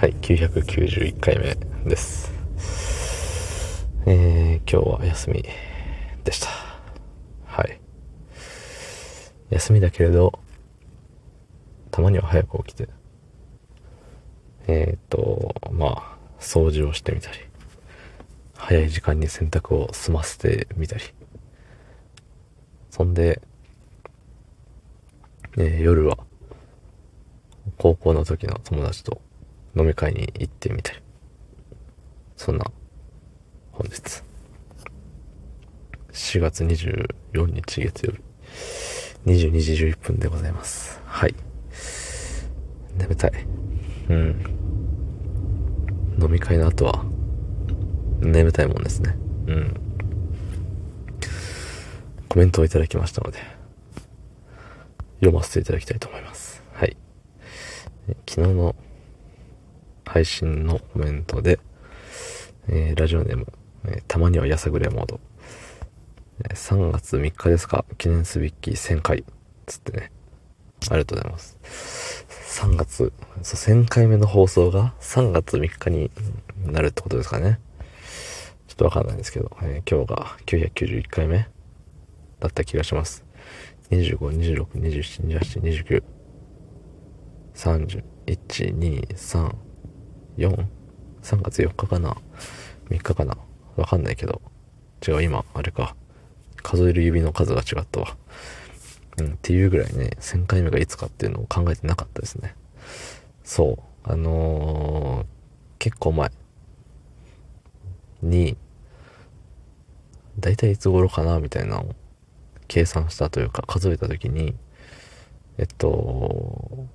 [0.00, 2.32] はい、991回目です。
[4.06, 5.44] えー、今日は休み
[6.24, 6.48] でした。
[7.44, 7.78] はい。
[9.50, 10.38] 休みだけれど、
[11.90, 12.88] たまには早く起きて、
[14.68, 17.36] えーと、まあ、掃除をしてみたり、
[18.56, 21.02] 早い時間に洗濯を済ませてみたり、
[22.88, 23.42] そんで、
[25.58, 26.16] えー夜は、
[27.76, 29.20] 高校の時の友達と
[29.76, 30.98] 飲み会に行ってみたり、
[32.36, 32.64] そんな
[33.72, 34.22] 本日、
[36.12, 38.20] 4月24日月曜日、
[39.26, 41.00] 22時11分でございます。
[41.04, 41.34] はい。
[42.98, 43.32] 眠たい。
[44.08, 44.44] うん。
[46.20, 47.04] 飲み会の後は、
[48.20, 49.16] 眠たいもんですね。
[49.46, 49.80] うん。
[52.28, 53.38] コメントをいただきましたので、
[55.20, 56.62] 読ませていただきたいと思います。
[56.72, 56.96] はい。
[58.28, 58.74] 昨日の
[60.10, 61.60] 配信のコメントで、
[62.68, 63.46] えーラジオネーム、
[63.86, 65.20] えたまにはやさぐれモード。
[66.48, 67.84] 3月3日ですか？
[67.96, 69.24] 記念すべき1000回。
[69.66, 70.10] つってね。
[70.90, 72.26] ありがとうございます。
[72.62, 76.10] 3月、そう、1000回目の放送が3月3日に
[76.66, 77.60] なるってことですかね。
[78.66, 81.48] ちょっとわかんないんですけど、えー今日が991回目
[82.40, 83.24] だった気がします。
[83.90, 86.02] 25、26、27、28、29、
[87.54, 89.54] 30、1、2、3、
[90.36, 90.66] 4、
[91.22, 92.16] 3月4日かな
[92.88, 93.36] ?3 日かな？
[93.76, 94.40] わかんないけど。
[95.06, 95.96] 違う、今、あれか。
[96.62, 98.16] 数える指の数が違ったわ。
[99.18, 102.54] うん、っていうぐらいね、1000回目がいつかっていうのを考えてなかったですね。
[103.44, 104.10] そう。
[104.10, 105.26] あのー、
[105.78, 106.30] 結構前
[108.22, 108.56] に、
[110.38, 111.40] だいたいいつ頃かな？
[111.40, 111.94] みたいなのを
[112.68, 114.54] 計算したというか数えた時に、
[115.58, 116.88] えっと、ゴ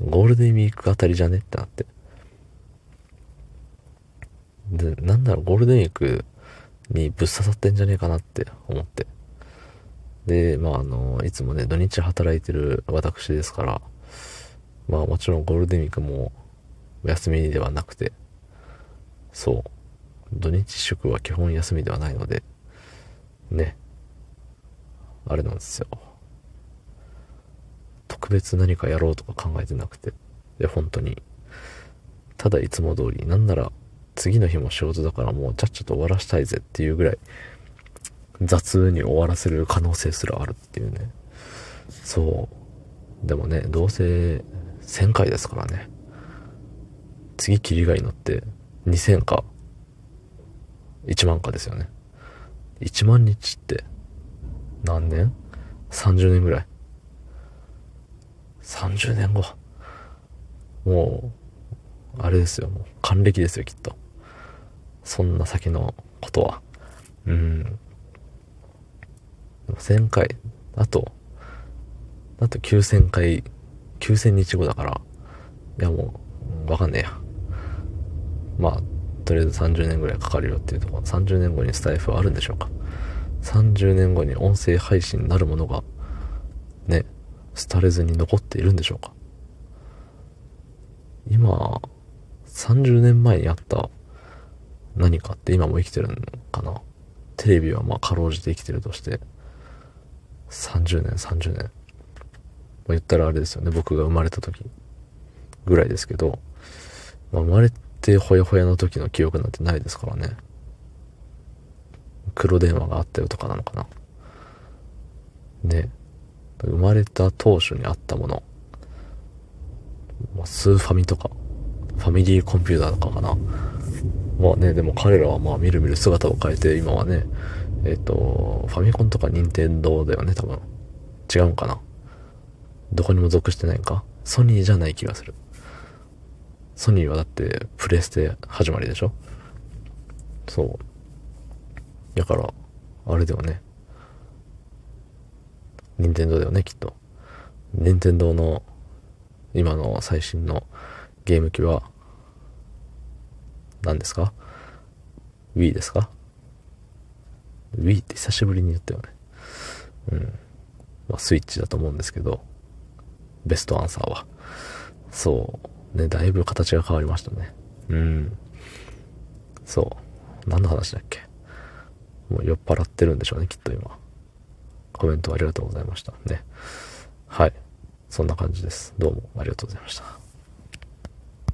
[0.00, 1.38] ールデンウィークあたりじゃね？
[1.38, 1.86] ってなって。
[4.78, 6.24] で、なんだろう、ゴールデンウィーク
[6.90, 9.06] にぶっ刺さってんじゃねえかなって思って。
[10.26, 13.82] で、まあ、あの、いつもね、土日働いてる私ですから、
[14.88, 16.32] まあもちろんゴールデンウィークも
[17.04, 18.12] 休みではなくて、
[19.32, 19.70] そう、
[20.32, 22.42] 土日祝は基本休みではないので、
[23.50, 23.76] ね、
[25.26, 25.86] あれなんですよ。
[28.08, 30.12] 特別何かやろうとか考えてなくて、
[30.58, 31.22] で、本当に、
[32.36, 33.70] ただいつも通り、なんなら
[34.18, 37.18] 次の日も仕事だからもうちゃっちゃと終わらしたいぜっていうぐらい、
[38.42, 41.08] 雑に終わらせる可能性すらあるっていうね。
[41.88, 42.48] そ
[43.22, 43.26] う。
[43.26, 44.42] でもね、どうせ
[44.82, 45.88] 1000回ですからね。
[47.36, 48.42] 次切りがいいのって
[48.88, 49.44] 2000か
[51.06, 51.88] 1万かですよね。
[52.80, 53.84] 1万日って
[54.82, 55.32] 何年
[55.90, 56.66] ?30 年ぐらい。
[58.62, 59.44] 30年後。
[60.84, 61.32] も
[62.18, 62.68] う、あれですよ。
[62.68, 63.96] もう還暦ですよ、きっと。
[65.08, 66.60] そんな先のことは。
[67.24, 67.78] うん。
[69.72, 70.36] 1000回、
[70.76, 71.10] あと、
[72.38, 73.42] あと9000回、
[74.00, 75.00] 9000日後だから、
[75.80, 76.20] いやも
[76.66, 77.18] う、わかんねえや。
[78.58, 78.82] まあ、
[79.24, 82.68] とりあえず30年ぐらいかかるよっていうところ、30年後にスタイフはあるんでしょうか。
[83.40, 85.82] 30年後に音声配信なるものが、
[86.86, 87.06] ね、
[87.70, 89.14] 廃れずに残っているんでしょうか。
[91.30, 91.80] 今、
[92.46, 93.88] 30年前にあった
[94.98, 96.16] 何かって今も生きてるの
[96.52, 96.80] かな。
[97.36, 99.20] テレビはまあかろうじて生きてるとして、
[100.50, 101.70] 30年、30年。
[102.86, 104.64] ま、言ったらあれですよね、僕が生まれた時
[105.66, 106.38] ぐらいですけど、
[107.32, 107.70] まあ、生まれ
[108.00, 110.36] てほやほやの時の記憶なんてないですからね。
[112.34, 113.86] 黒電話があったよとかなのかな。
[115.64, 115.90] ね。
[116.60, 118.42] 生まれた当初にあったもの。
[120.44, 121.30] スーファミとか、
[121.96, 123.36] ファミリーコンピューターとかかな。
[124.38, 127.24] まあね、でも彼らはまあみるみる姿を変えて、今はね、
[127.84, 130.60] えっ、と、ファミコンとか任天堂だよね、多分。
[131.34, 131.80] 違うんかな。
[132.92, 135.34] どこにも属してないんかソニーじゃない気がする。
[136.76, 139.12] ソニーはだってプレステ始まりでしょ
[140.48, 140.78] そ
[142.14, 142.18] う。
[142.18, 142.52] だから、
[143.06, 143.60] あれだよね。
[145.98, 146.94] 任天堂だよね、きっと。
[147.74, 148.62] 任天堂の
[149.54, 150.64] 今の最新の
[151.24, 151.90] ゲーム機は、
[153.88, 154.34] 何ですか
[155.56, 156.10] ?Wii ですか
[157.74, 159.08] ?Wii って久しぶりに言ったよね。
[160.12, 160.38] うん。
[161.08, 162.44] まあ、スイッチだと思うんですけど、
[163.46, 164.26] ベストアンサーは。
[165.10, 165.58] そ
[165.94, 165.98] う。
[165.98, 167.54] ね、だいぶ形が変わりましたね。
[167.88, 168.36] うん。
[169.64, 169.96] そ
[170.46, 170.50] う。
[170.50, 171.20] 何の話だっけ？
[172.28, 173.98] もう酔っ払ってるんでしょうね、きっと今。
[174.92, 176.12] コメントありがとうございました。
[176.26, 176.44] ね。
[177.26, 177.54] はい。
[178.10, 178.92] そんな感じです。
[178.98, 180.27] どうもありがとうございました。